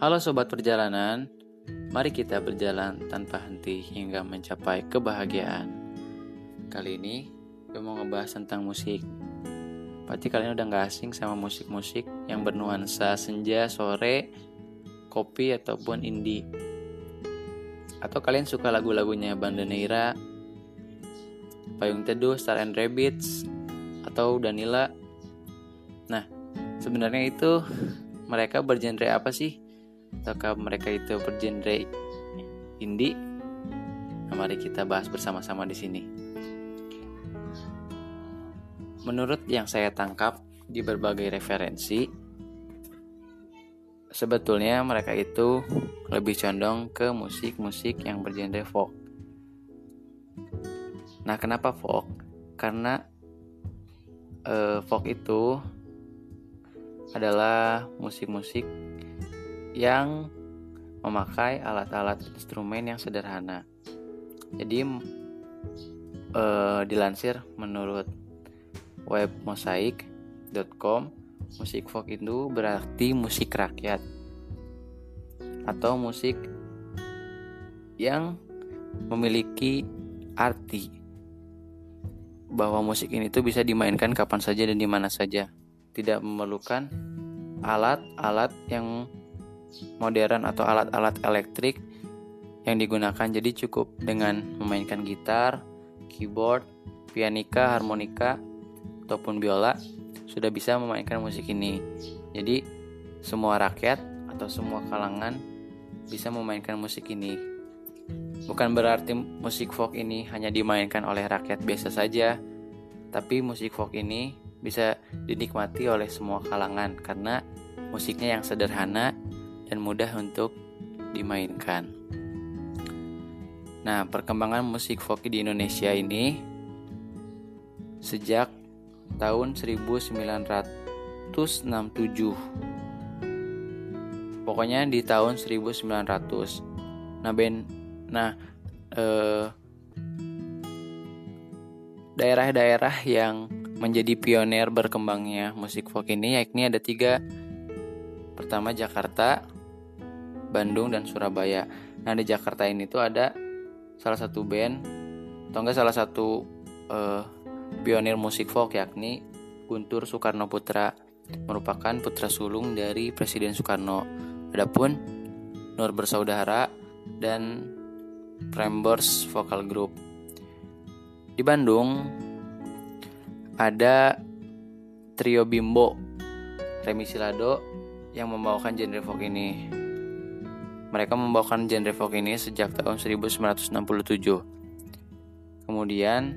[0.00, 1.28] Halo sobat perjalanan,
[1.92, 5.68] mari kita berjalan tanpa henti hingga mencapai kebahagiaan.
[6.72, 7.28] Kali ini
[7.68, 9.04] gue mau ngebahas tentang musik.
[10.08, 14.32] Pasti kalian udah gak asing sama musik-musik yang bernuansa senja, sore,
[15.12, 16.48] kopi, ataupun indie.
[18.00, 20.16] Atau kalian suka lagu-lagunya Bandaneira,
[21.76, 23.44] Payung Teduh, Star and Rabbits,
[24.08, 24.88] atau Danila.
[26.08, 26.24] Nah,
[26.80, 27.60] sebenarnya itu
[28.24, 29.68] mereka bergenre apa sih?
[30.20, 31.86] Ataukah mereka itu bergenre
[32.82, 33.14] indie?
[34.30, 36.02] Nah, mari kita bahas bersama-sama di sini.
[39.06, 42.06] Menurut yang saya tangkap di berbagai referensi,
[44.10, 45.62] sebetulnya mereka itu
[46.10, 48.92] lebih condong ke musik-musik yang bergenre folk.
[51.24, 52.06] Nah, kenapa folk?
[52.58, 53.00] Karena
[54.46, 55.58] uh, folk itu
[57.16, 58.62] adalah musik-musik
[59.74, 60.28] yang
[61.00, 63.64] memakai alat-alat instrumen yang sederhana.
[64.52, 64.84] Jadi
[66.34, 68.06] eh, dilansir menurut
[69.08, 71.10] web mosaik.com,
[71.58, 74.02] musik folk itu berarti musik rakyat
[75.66, 76.36] atau musik
[78.00, 78.36] yang
[79.06, 79.84] memiliki
[80.34, 80.88] arti
[82.50, 85.46] bahwa musik ini tuh bisa dimainkan kapan saja dan di mana saja,
[85.94, 86.90] tidak memerlukan
[87.62, 89.06] alat-alat yang
[89.98, 91.78] modern atau alat-alat elektrik
[92.68, 95.64] yang digunakan jadi cukup dengan memainkan gitar,
[96.12, 96.66] keyboard,
[97.10, 98.36] pianika, harmonika
[99.06, 99.74] ataupun biola
[100.30, 101.82] sudah bisa memainkan musik ini.
[102.30, 102.62] Jadi
[103.20, 103.98] semua rakyat
[104.30, 105.34] atau semua kalangan
[106.06, 107.34] bisa memainkan musik ini.
[108.46, 112.38] Bukan berarti musik folk ini hanya dimainkan oleh rakyat biasa saja,
[113.10, 117.42] tapi musik folk ini bisa dinikmati oleh semua kalangan karena
[117.90, 119.16] musiknya yang sederhana
[119.70, 120.50] dan mudah untuk
[121.14, 121.86] dimainkan.
[123.86, 126.36] Nah, perkembangan musik folk di Indonesia ini
[128.02, 128.50] sejak
[129.16, 131.32] tahun 1967.
[134.44, 137.22] Pokoknya di tahun 1900.
[137.22, 137.58] Nah, band
[138.10, 138.34] nah
[138.90, 139.46] eh,
[142.18, 143.46] daerah-daerah yang
[143.80, 147.22] menjadi pionir berkembangnya musik folk ini yakni ada tiga
[148.36, 149.40] pertama Jakarta
[150.50, 151.64] Bandung dan Surabaya.
[152.02, 153.32] Nah di Jakarta ini tuh ada
[153.96, 154.74] salah satu band
[155.50, 156.46] atau enggak salah satu
[156.90, 157.22] uh,
[157.82, 159.22] pionir musik folk yakni
[159.70, 160.90] Guntur Soekarno Putra
[161.46, 164.02] merupakan putra sulung dari Presiden Soekarno.
[164.50, 164.98] Adapun
[165.78, 166.66] Nur Bersaudara
[167.06, 167.70] dan
[168.50, 169.94] Prambors Vocal Group.
[171.38, 172.02] Di Bandung
[173.54, 174.18] ada
[175.14, 175.94] Trio Bimbo,
[176.82, 177.62] Remi Silado
[178.16, 179.70] yang membawakan genre folk ini.
[180.90, 183.70] Mereka membawakan genre folk ini sejak tahun 1967.
[185.70, 186.34] Kemudian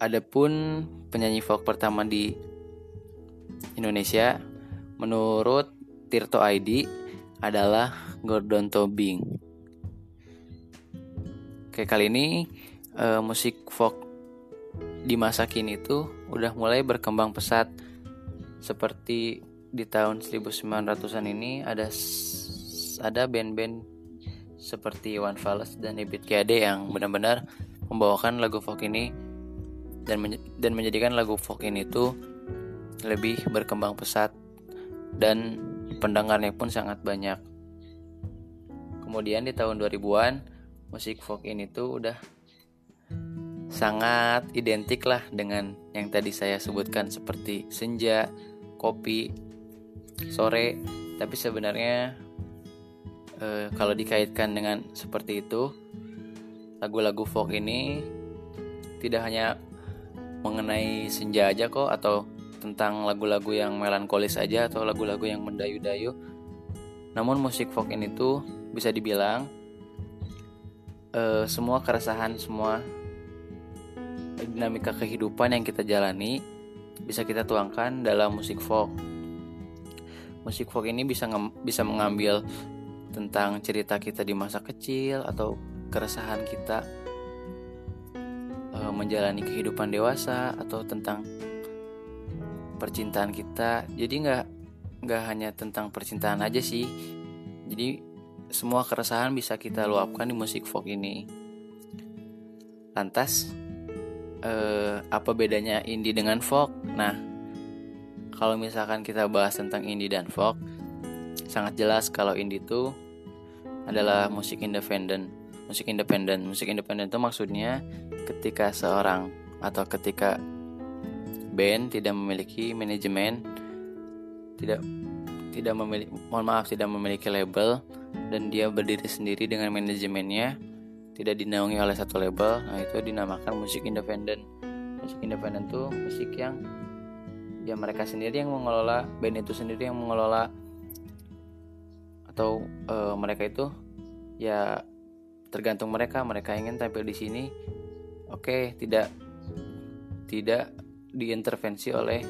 [0.00, 0.82] ada pun
[1.12, 2.34] penyanyi folk pertama di
[3.78, 4.40] Indonesia
[4.98, 5.70] menurut
[6.10, 6.88] Tirto ID
[7.38, 9.20] adalah Gordon Tobing.
[11.70, 12.50] Oke, kali ini
[12.98, 14.10] uh, musik folk
[15.06, 17.70] di masa kini tuh udah mulai berkembang pesat
[18.60, 21.86] seperti di tahun 1900-an ini ada
[23.00, 23.86] ada band-band
[24.60, 27.48] seperti One Fales dan Ibit KD yang benar-benar
[27.88, 29.08] membawakan lagu folk ini
[30.04, 32.12] dan menj dan menjadikan lagu folk ini tuh
[33.06, 34.34] lebih berkembang pesat
[35.16, 35.56] dan
[35.98, 37.40] pendengarnya pun sangat banyak.
[39.06, 40.34] Kemudian di tahun 2000-an
[40.92, 42.16] musik folk ini tuh udah
[43.70, 48.26] sangat identik lah dengan yang tadi saya sebutkan seperti senja,
[48.78, 49.30] kopi,
[50.28, 50.76] sore.
[51.16, 52.16] Tapi sebenarnya
[53.40, 55.72] e, kalau dikaitkan dengan seperti itu
[56.80, 58.00] lagu-lagu folk ini
[59.00, 59.56] tidak hanya
[60.40, 62.24] mengenai senja aja kok atau
[62.60, 66.12] tentang lagu-lagu yang melankolis aja atau lagu-lagu yang mendayu-dayu.
[67.16, 69.48] Namun musik folk ini tuh bisa dibilang
[71.12, 72.80] e, semua keresahan semua
[74.40, 76.40] dinamika kehidupan yang kita jalani
[77.04, 78.88] bisa kita tuangkan dalam musik folk
[80.44, 81.28] musik folk ini bisa
[81.64, 82.40] bisa mengambil
[83.10, 85.58] tentang cerita kita di masa kecil atau
[85.90, 86.86] keresahan kita
[88.70, 91.26] e, menjalani kehidupan dewasa atau tentang
[92.80, 93.84] percintaan kita.
[93.92, 94.44] Jadi nggak
[95.04, 96.88] nggak hanya tentang percintaan aja sih.
[97.68, 98.00] Jadi
[98.48, 101.28] semua keresahan bisa kita luapkan di musik folk ini.
[102.96, 103.52] Lantas
[104.42, 106.72] eh, apa bedanya indie dengan folk?
[106.84, 107.29] Nah
[108.34, 110.56] kalau misalkan kita bahas tentang indie dan folk,
[111.50, 112.94] sangat jelas kalau indie itu
[113.90, 115.30] adalah musik independen.
[115.70, 117.78] Musik independen, musik independen itu maksudnya
[118.26, 119.30] ketika seorang
[119.62, 120.34] atau ketika
[121.54, 123.42] band tidak memiliki manajemen,
[124.58, 124.82] tidak
[125.50, 127.82] tidak memiliki, mohon maaf tidak memiliki label
[128.30, 130.58] dan dia berdiri sendiri dengan manajemennya,
[131.14, 134.42] tidak dinaungi oleh satu label, nah itu dinamakan musik independen.
[135.02, 136.58] Musik independen itu musik yang
[137.70, 140.50] ya mereka sendiri yang mengelola band itu sendiri yang mengelola.
[142.26, 143.70] Atau uh, mereka itu
[144.42, 144.82] ya
[145.54, 146.26] tergantung mereka.
[146.26, 147.42] Mereka ingin tampil di sini
[148.26, 149.06] oke okay, tidak
[150.26, 150.74] tidak
[151.10, 152.20] diintervensi oleh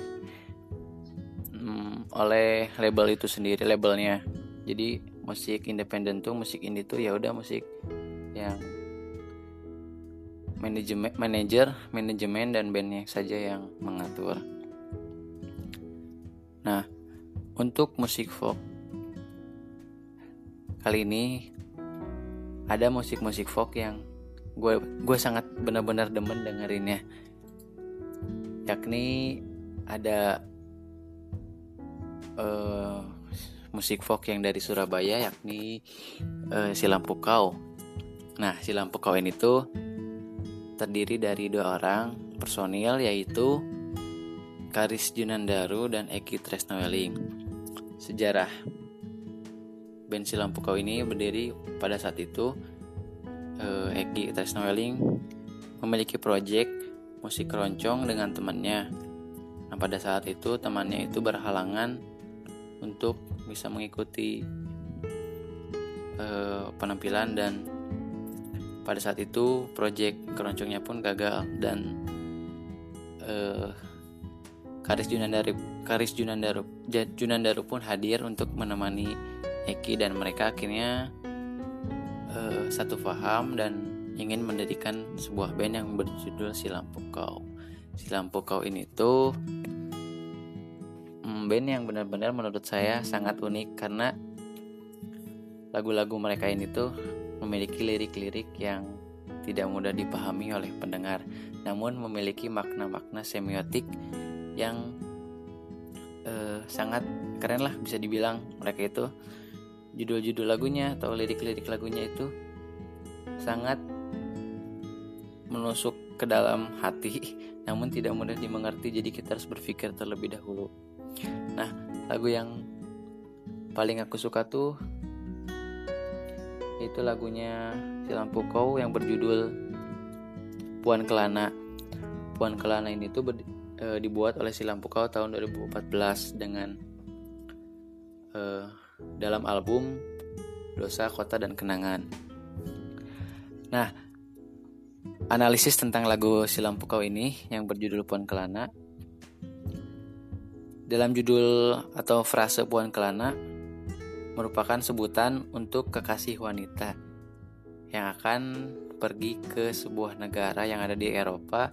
[1.57, 4.21] um, oleh label itu sendiri labelnya.
[4.69, 7.65] Jadi musik independen tuh musik indie tuh ya udah musik
[8.37, 8.61] yang
[10.61, 14.60] manajemen manajer manajemen dan bandnya saja yang mengatur
[16.61, 16.85] nah
[17.57, 18.57] untuk musik folk
[20.81, 21.25] kali ini
[22.71, 24.01] ada musik-musik folk yang
[24.55, 27.03] gue gue sangat benar-benar demen dengerinnya.
[28.71, 29.41] Yakni
[29.91, 30.39] ada
[32.39, 33.03] uh,
[33.75, 35.83] musik folk yang dari Surabaya yakni
[36.55, 37.59] uh, Silam Pukau.
[38.39, 39.67] Nah Silam Pukau ini tuh
[40.79, 43.59] terdiri dari dua orang personil yaitu
[44.71, 47.15] Karis Junandaru dan Eki Tresnoweling
[47.99, 48.49] sejarah
[50.11, 51.51] band Silam Pukau ini berdiri
[51.83, 52.55] pada saat itu
[53.61, 54.99] uh, Egi Tresnoweling
[55.83, 56.67] memiliki proyek
[57.21, 58.91] musik keroncong dengan temannya.
[59.71, 62.01] Nah pada saat itu temannya itu berhalangan
[62.81, 64.41] untuk bisa mengikuti
[66.19, 67.53] uh, penampilan dan
[68.83, 72.01] pada saat itu proyek keroncongnya pun gagal dan
[73.23, 73.71] uh,
[74.91, 75.55] Karis Junandaru
[75.87, 76.67] Karis Junandaru
[77.15, 79.15] Junandaru pun hadir untuk menemani
[79.71, 81.15] Eki dan mereka akhirnya
[82.35, 83.87] uh, satu paham dan
[84.19, 87.47] ingin mendirikan sebuah band yang berjudul Silam Pukau.
[87.95, 89.31] Silam Pukau ini tuh
[91.23, 94.11] um, band yang benar-benar menurut saya sangat unik karena
[95.71, 96.91] lagu-lagu mereka ini tuh
[97.39, 98.91] memiliki lirik-lirik yang
[99.47, 101.23] tidak mudah dipahami oleh pendengar,
[101.63, 103.87] namun memiliki makna-makna semiotik
[104.61, 104.93] yang
[106.29, 107.01] uh, sangat
[107.41, 109.05] keren lah bisa dibilang mereka itu.
[109.97, 112.31] Judul-judul lagunya atau lirik-lirik lagunya itu
[113.41, 113.81] sangat
[115.51, 117.35] menusuk ke dalam hati
[117.67, 120.69] namun tidak mudah dimengerti jadi kita harus berpikir terlebih dahulu.
[121.57, 121.73] Nah
[122.07, 122.63] lagu yang
[123.75, 124.77] paling aku suka tuh
[126.81, 127.77] itu lagunya
[128.09, 129.53] Silam Pukau yang berjudul
[130.81, 131.53] Puan Kelana.
[132.35, 133.21] Puan Kelana ini tuh
[133.81, 136.77] e, dibuat oleh Silam Pukau tahun 2014 dengan
[138.37, 138.43] e,
[139.17, 139.97] dalam album
[140.77, 142.05] Dosa, Kota, dan Kenangan.
[143.73, 143.89] Nah,
[145.33, 148.69] analisis tentang lagu Silam Pukau ini yang berjudul Puan Kelana.
[150.91, 153.31] Dalam judul atau frase Puan Kelana
[154.35, 156.99] merupakan sebutan untuk kekasih wanita
[157.91, 161.71] yang akan pergi ke sebuah negara yang ada di Eropa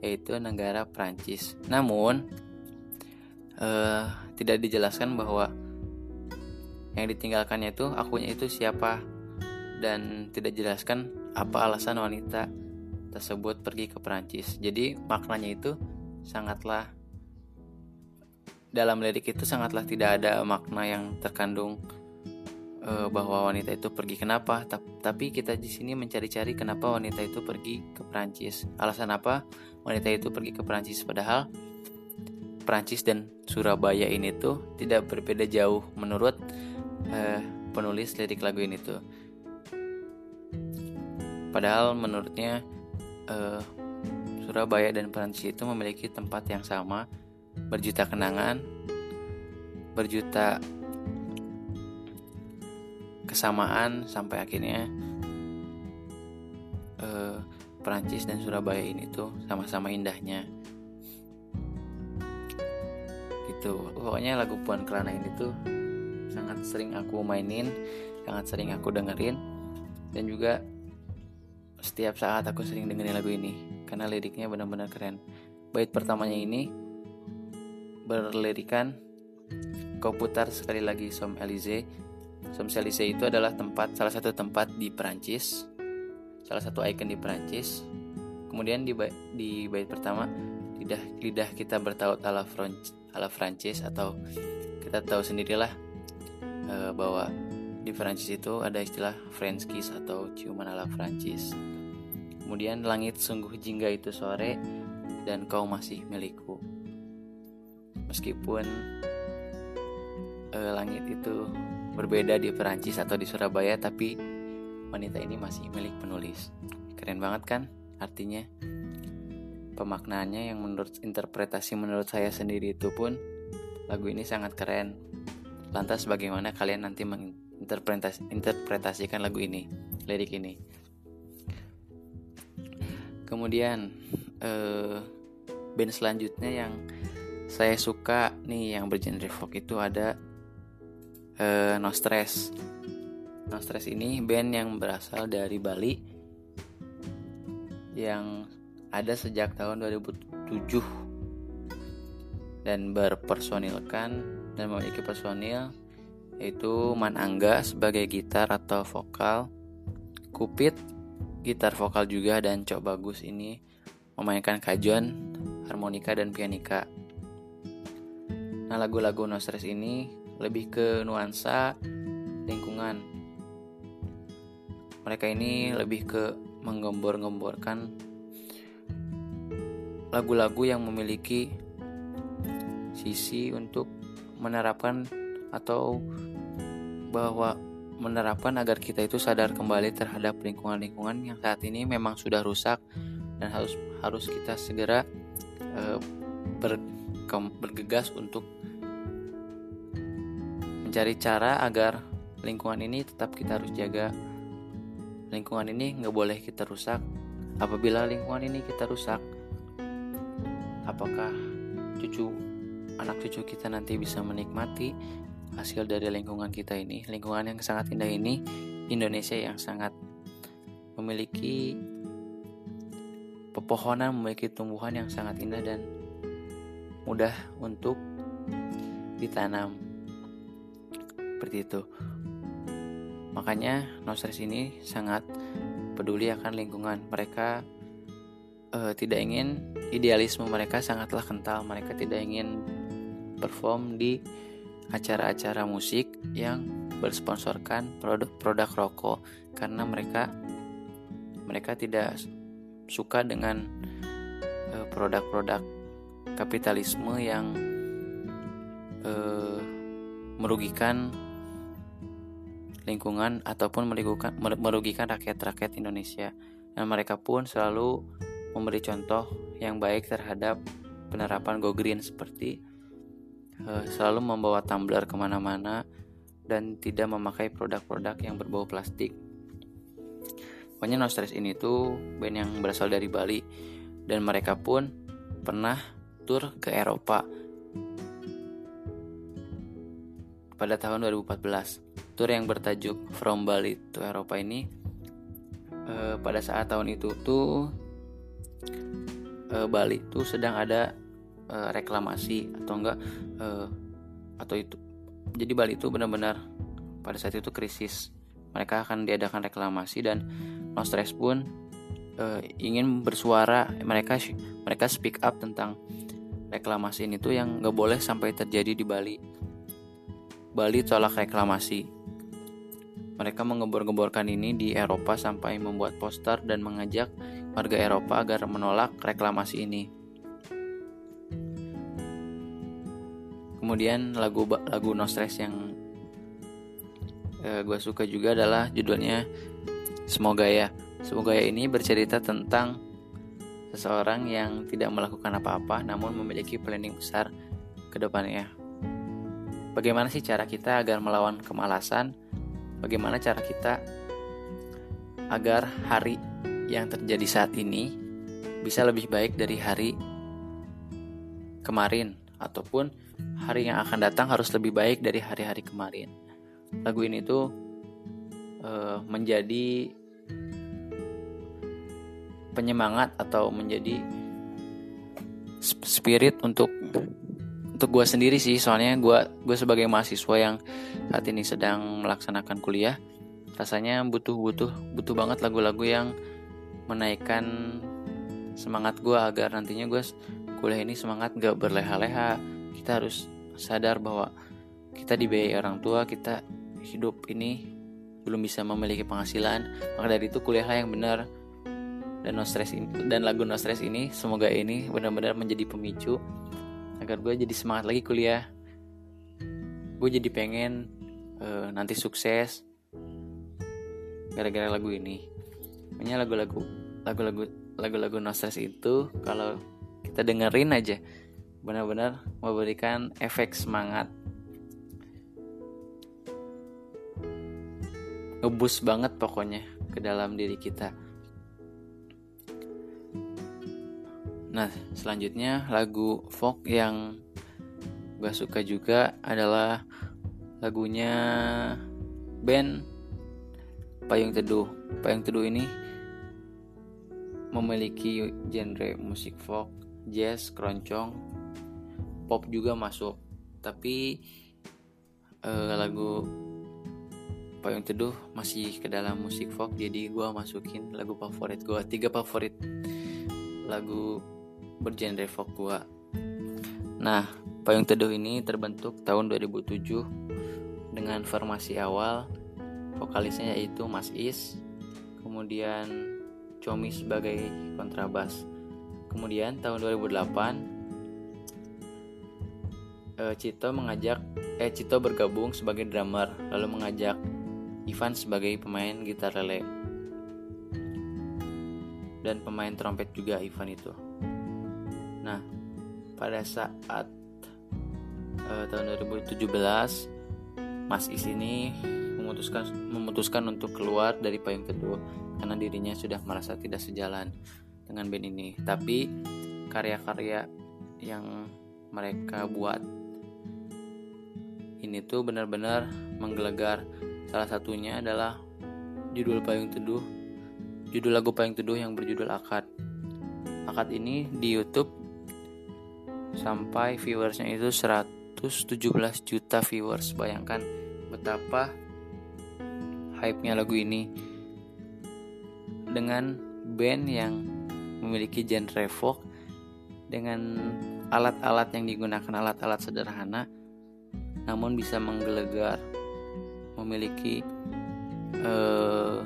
[0.00, 1.56] yaitu negara Prancis.
[1.68, 2.26] Namun
[3.60, 4.04] eh,
[4.36, 5.48] tidak dijelaskan bahwa
[6.96, 9.04] yang ditinggalkannya itu akunya itu siapa
[9.84, 12.48] dan tidak jelaskan apa alasan wanita
[13.12, 14.56] tersebut pergi ke Perancis.
[14.56, 15.72] Jadi maknanya itu
[16.24, 16.88] sangatlah
[18.72, 21.80] dalam lirik itu sangatlah tidak ada makna yang terkandung
[22.84, 24.68] e, bahwa wanita itu pergi kenapa.
[25.00, 28.68] Tapi kita di sini mencari-cari kenapa wanita itu pergi ke Perancis.
[28.76, 29.44] Alasan apa
[29.86, 31.06] wanita itu pergi ke Perancis.
[31.06, 31.46] Padahal
[32.66, 36.34] Perancis dan Surabaya ini tuh tidak berbeda jauh menurut
[37.06, 37.38] eh,
[37.70, 38.98] penulis lirik lagu ini tuh.
[41.54, 42.66] Padahal menurutnya
[43.30, 43.62] eh,
[44.42, 47.06] Surabaya dan Perancis itu memiliki tempat yang sama
[47.56, 48.60] berjuta kenangan
[49.96, 50.60] berjuta
[53.24, 54.86] kesamaan sampai akhirnya
[57.86, 60.42] Perancis dan Surabaya ini tuh sama-sama indahnya.
[63.46, 63.78] Gitu.
[63.94, 65.54] Pokoknya lagu Puan Kelana ini tuh
[66.34, 67.70] sangat sering aku mainin
[68.26, 69.38] sangat sering aku dengerin
[70.10, 70.58] dan juga
[71.78, 73.54] setiap saat aku sering dengerin lagu ini
[73.86, 75.22] karena liriknya benar-benar keren.
[75.70, 76.66] Bait pertamanya ini
[78.02, 78.98] berlirikan
[80.02, 81.86] kau putar sekali lagi Som Elise
[82.50, 85.75] Som Elise itu adalah tempat salah satu tempat di Perancis
[86.46, 87.82] salah satu ikon di Perancis
[88.46, 88.94] kemudian di
[89.34, 90.30] di bait pertama
[90.78, 94.14] lidah lidah kita bertaut ala French ala Prancis atau
[94.86, 95.72] kita tahu sendirilah
[96.70, 97.26] uh, bahwa
[97.86, 101.54] di Prancis itu ada istilah French kiss atau ciuman ala Prancis.
[102.42, 104.58] Kemudian langit sungguh jingga itu sore
[105.22, 106.58] dan kau masih milikku.
[108.10, 108.66] Meskipun
[110.50, 111.46] uh, langit itu
[111.94, 114.18] berbeda di Perancis atau di Surabaya, tapi
[114.96, 116.48] wanita ini masih milik penulis.
[116.96, 117.62] Keren banget kan
[118.00, 118.40] artinya?
[119.76, 123.12] Pemaknaannya yang menurut interpretasi menurut saya sendiri itu pun
[123.92, 124.96] lagu ini sangat keren.
[125.76, 127.36] Lantas bagaimana kalian nanti meng
[128.32, 129.68] interpretasikan lagu ini,
[130.08, 130.56] lirik ini.
[133.28, 133.92] Kemudian
[134.40, 135.04] uh,
[135.76, 136.72] band selanjutnya yang
[137.52, 140.16] saya suka nih yang bergenre folk itu ada
[141.36, 142.48] uh, No Stress.
[143.46, 145.94] No Stress ini band yang berasal dari Bali
[147.96, 148.44] yang
[148.92, 154.10] ada sejak tahun 2007 dan berpersonilkan
[154.58, 155.70] dan memiliki personil
[156.36, 159.48] yaitu Man Angga sebagai gitar atau vokal,
[160.34, 160.74] Kupit
[161.40, 163.62] gitar vokal juga dan Cok Bagus ini
[164.18, 165.14] memainkan kajon,
[165.70, 166.84] harmonika dan pianika.
[168.66, 171.78] Nah lagu-lagu No Stress ini lebih ke nuansa
[172.44, 173.15] lingkungan.
[175.06, 176.34] Mereka ini lebih ke
[176.66, 177.94] menggembor-gemborkan
[180.10, 181.54] lagu-lagu yang memiliki
[182.90, 183.86] sisi untuk
[184.42, 185.06] menerapkan
[185.54, 186.02] atau
[187.14, 187.54] bahwa
[187.96, 192.82] menerapkan agar kita itu sadar kembali terhadap lingkungan-lingkungan yang saat ini memang sudah rusak
[193.40, 193.72] dan harus
[194.04, 195.06] harus kita segera
[195.60, 195.80] e,
[196.60, 196.76] ber,
[197.24, 198.44] ke, bergegas untuk
[200.84, 202.04] mencari cara agar
[202.44, 204.12] lingkungan ini tetap kita harus jaga
[205.30, 207.02] lingkungan ini nggak boleh kita rusak
[207.58, 209.18] apabila lingkungan ini kita rusak
[210.86, 211.32] apakah
[211.98, 212.30] cucu
[212.96, 214.94] anak cucu kita nanti bisa menikmati
[215.56, 218.44] hasil dari lingkungan kita ini, lingkungan yang sangat indah ini,
[218.92, 219.94] Indonesia yang sangat
[220.98, 221.76] memiliki
[223.56, 225.80] pepohonan, memiliki tumbuhan yang sangat indah dan
[227.08, 227.96] mudah untuk
[229.16, 229.78] ditanam.
[231.16, 231.80] Seperti itu.
[233.36, 235.20] Makanya Nostres ini sangat
[235.92, 237.04] peduli akan lingkungan.
[237.12, 237.60] Mereka
[238.72, 241.60] uh, tidak ingin idealisme mereka sangatlah kental.
[241.68, 242.64] Mereka tidak ingin
[243.36, 244.18] perform di
[244.88, 246.64] acara-acara musik yang
[246.96, 249.18] bersponsorkan produk-produk rokok
[249.52, 250.32] karena mereka
[251.44, 252.16] mereka tidak
[252.86, 253.66] suka dengan
[254.72, 255.62] eh, produk-produk
[256.38, 257.54] kapitalisme yang
[259.02, 259.58] uh,
[260.36, 261.10] merugikan
[262.86, 266.30] lingkungan ataupun merugikan merugikan rakyat-rakyat Indonesia
[266.72, 268.06] dan mereka pun selalu
[268.54, 269.26] memberi contoh
[269.58, 270.62] yang baik terhadap
[271.10, 272.62] penerapan go green seperti
[273.66, 275.82] uh, selalu membawa tumbler ke mana-mana
[276.46, 279.10] dan tidak memakai produk-produk yang berbau plastik.
[280.76, 283.42] Pokoknya No Stress ini tuh band yang berasal dari Bali
[284.06, 284.86] dan mereka pun
[285.42, 285.80] pernah
[286.22, 287.26] tur ke Eropa
[290.56, 292.05] pada tahun 2014.
[292.16, 294.64] Tur yang bertajuk From Bali to Eropa ini
[295.84, 297.68] uh, pada saat tahun itu tuh
[299.52, 300.96] uh, Bali tuh sedang ada
[301.52, 302.96] uh, reklamasi atau enggak
[303.36, 303.68] uh,
[304.40, 304.80] atau itu.
[305.36, 306.40] Jadi Bali itu benar-benar
[307.04, 308.08] pada saat itu krisis.
[308.56, 310.24] Mereka akan diadakan reklamasi dan
[310.72, 311.44] No Stress pun
[312.16, 313.68] uh, ingin bersuara.
[313.76, 314.16] Mereka
[314.64, 315.76] mereka speak up tentang
[316.48, 319.16] reklamasi ini tuh yang nggak boleh sampai terjadi di Bali.
[320.56, 321.95] Bali tolak reklamasi
[323.16, 327.08] mereka mengebor-geborkan ini di Eropa sampai membuat poster dan mengajak
[327.56, 329.96] warga Eropa agar menolak reklamasi ini.
[333.66, 335.74] kemudian lagu lagu No Stress yang
[337.42, 339.26] uh, gue suka juga adalah judulnya
[340.06, 340.70] Semoga ya
[341.02, 342.78] Semoga ya ini bercerita tentang
[343.74, 347.34] seseorang yang tidak melakukan apa-apa namun memiliki planning besar
[347.90, 348.50] ke depannya.
[349.74, 352.16] Bagaimana sih cara kita agar melawan kemalasan?
[352.80, 353.80] Bagaimana cara kita
[355.26, 356.20] agar hari
[356.70, 357.90] yang terjadi saat ini
[358.62, 359.94] bisa lebih baik dari hari
[361.62, 362.90] kemarin ataupun
[363.42, 366.10] hari yang akan datang harus lebih baik dari hari-hari kemarin.
[366.82, 367.50] Lagu ini tuh
[368.62, 369.90] uh, menjadi
[372.54, 374.00] penyemangat atau menjadi
[375.62, 376.70] spirit untuk
[377.76, 380.56] untuk gue sendiri sih soalnya gue gue sebagai mahasiswa yang
[381.12, 382.96] saat ini sedang melaksanakan kuliah
[383.60, 386.06] rasanya butuh butuh butuh banget lagu-lagu yang
[386.88, 387.76] menaikkan
[388.56, 390.02] semangat gue agar nantinya gue
[390.58, 392.40] kuliah ini semangat gak berleha-leha.
[392.72, 394.32] Kita harus sadar bahwa
[394.96, 396.40] kita dibiayai orang tua kita
[396.80, 397.76] hidup ini
[398.24, 399.60] belum bisa memiliki penghasilan
[400.00, 401.28] maka dari itu kuliahlah yang benar.
[402.26, 406.18] Dan no stress ini dan lagu no stress ini semoga ini benar-benar menjadi pemicu
[407.00, 408.48] agar gue jadi semangat lagi kuliah.
[409.96, 410.92] Gue jadi pengen
[411.40, 412.64] uh, nanti sukses
[414.36, 415.24] gara-gara lagu ini.
[415.96, 416.60] Makanya lagu-lagu
[417.06, 417.42] lagu-lagu
[417.78, 419.56] lagu-lagu no stress itu kalau
[420.04, 420.96] kita dengerin aja
[421.64, 424.12] benar-benar memberikan efek semangat.
[428.44, 431.05] Ngebus banget pokoknya ke dalam diri kita
[434.56, 437.20] nah selanjutnya lagu folk yang
[438.16, 439.84] gue suka juga adalah
[440.64, 441.12] lagunya
[442.40, 442.80] band
[444.08, 444.64] Payung Teduh
[445.04, 445.68] Payung Teduh ini
[447.56, 449.72] memiliki genre musik folk,
[450.12, 451.16] jazz, keroncong,
[452.28, 453.16] pop juga masuk.
[453.64, 454.20] Tapi
[455.40, 456.28] uh, lagu
[457.64, 462.54] Payung Teduh masih ke dalam musik folk, jadi gue masukin lagu favorit gue, tiga favorit
[463.66, 464.22] lagu
[464.80, 465.78] bergenre folk gue.
[467.00, 467.28] Nah,
[467.66, 472.24] Payung Teduh ini terbentuk tahun 2007 dengan formasi awal
[472.96, 474.56] vokalisnya yaitu Mas Is,
[475.20, 476.16] kemudian
[476.62, 477.36] Comi sebagai
[477.76, 478.46] kontrabas.
[479.12, 480.76] Kemudian tahun 2008
[483.22, 484.20] eh, Cito mengajak
[484.58, 487.16] eh Cito bergabung sebagai drummer lalu mengajak
[487.86, 489.62] Ivan sebagai pemain gitar lele
[492.26, 494.05] dan pemain trompet juga Ivan itu.
[495.26, 495.42] Nah,
[496.14, 497.10] pada saat
[498.46, 499.42] eh, tahun 2017
[500.86, 501.74] Mas Is ini
[502.14, 505.02] memutuskan memutuskan untuk keluar dari payung teduh
[505.42, 507.34] karena dirinya sudah merasa tidak sejalan
[507.90, 508.54] dengan band ini.
[508.62, 509.10] Tapi
[509.66, 510.46] karya-karya
[511.02, 511.50] yang
[511.90, 512.78] mereka buat
[514.80, 515.90] ini tuh benar-benar
[516.22, 516.86] menggelegar.
[517.26, 518.38] Salah satunya adalah
[519.10, 520.04] judul Payung Teduh,
[520.94, 522.70] judul lagu Payung Teduh yang berjudul Akad.
[523.66, 525.05] Akad ini di YouTube
[526.36, 528.76] sampai viewersnya itu 117
[529.24, 530.12] juta viewers.
[530.12, 530.60] Bayangkan
[531.10, 531.72] betapa
[533.18, 534.12] hype-nya lagu ini
[535.90, 536.36] dengan
[536.76, 537.34] band yang
[538.04, 539.24] memiliki genre folk
[540.06, 540.60] dengan
[541.08, 543.48] alat-alat yang digunakan alat-alat sederhana
[544.46, 545.80] namun bisa menggelegar
[546.78, 547.42] memiliki
[548.36, 549.18] eh,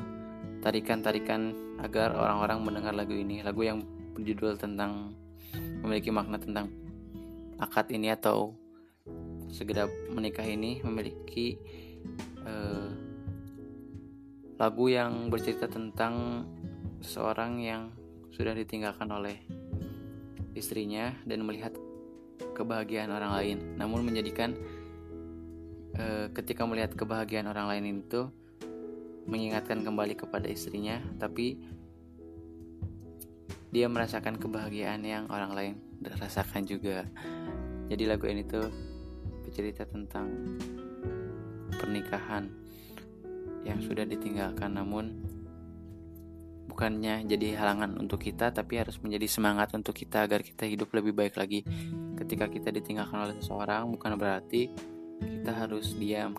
[0.65, 3.85] tarikan-tarikan agar orang-orang mendengar lagu ini lagu yang
[4.17, 5.13] berjudul tentang
[5.85, 6.69] memiliki makna tentang
[7.61, 8.57] akad ini atau
[9.53, 11.61] segera menikah ini memiliki
[12.43, 12.89] uh,
[14.61, 16.45] lagu yang bercerita tentang
[17.01, 17.83] seseorang yang
[18.29, 19.41] sudah ditinggalkan oleh
[20.53, 21.73] istrinya dan melihat
[22.53, 24.53] kebahagiaan orang lain, namun menjadikan
[25.97, 28.29] e, ketika melihat kebahagiaan orang lain itu
[29.25, 31.61] mengingatkan kembali kepada istrinya, tapi
[33.71, 37.07] dia merasakan kebahagiaan yang orang lain rasakan juga.
[37.91, 38.67] Jadi lagu ini tuh
[39.47, 40.59] bercerita tentang
[41.75, 42.51] pernikahan
[43.67, 45.21] yang sudah ditinggalkan namun
[46.71, 51.13] bukannya jadi halangan untuk kita tapi harus menjadi semangat untuk kita agar kita hidup lebih
[51.13, 51.67] baik lagi
[52.17, 54.71] ketika kita ditinggalkan oleh seseorang bukan berarti
[55.21, 56.33] kita harus diam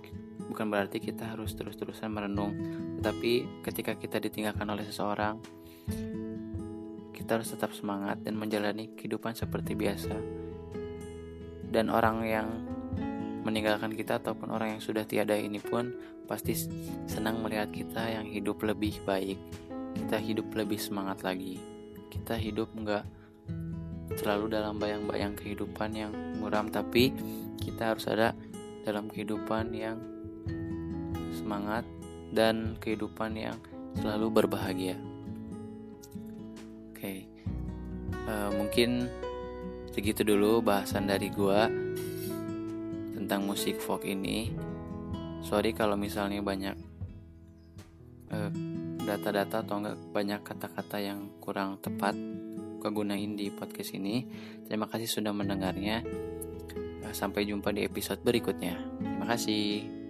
[0.49, 2.57] bukan berarti kita harus terus-terusan merenung
[3.03, 5.37] tetapi ketika kita ditinggalkan oleh seseorang
[7.11, 10.15] kita harus tetap semangat dan menjalani kehidupan seperti biasa.
[11.71, 12.47] Dan orang yang
[13.41, 15.95] meninggalkan kita ataupun orang yang sudah tiada ini pun
[16.27, 16.53] pasti
[17.07, 19.39] senang melihat kita yang hidup lebih baik.
[19.95, 21.59] Kita hidup lebih semangat lagi.
[22.11, 23.03] Kita hidup nggak
[24.19, 27.15] selalu dalam bayang-bayang kehidupan yang muram tapi
[27.63, 28.35] kita harus ada
[28.83, 29.97] dalam kehidupan yang
[31.31, 31.87] semangat
[32.35, 33.55] dan kehidupan yang
[33.95, 34.99] selalu berbahagia
[37.01, 37.25] okay.
[38.29, 39.09] uh, eh, mungkin
[39.89, 41.65] segitu dulu bahasan dari gua
[43.17, 44.53] tentang musik folk ini.
[45.41, 46.77] Sorry kalau misalnya banyak
[48.29, 48.51] uh,
[49.01, 52.13] data-data atau enggak banyak kata-kata yang kurang tepat
[52.81, 54.25] gue gunain di podcast ini.
[54.69, 56.05] Terima kasih sudah mendengarnya.
[57.13, 58.77] Sampai jumpa di episode berikutnya.
[59.01, 60.00] Terima kasih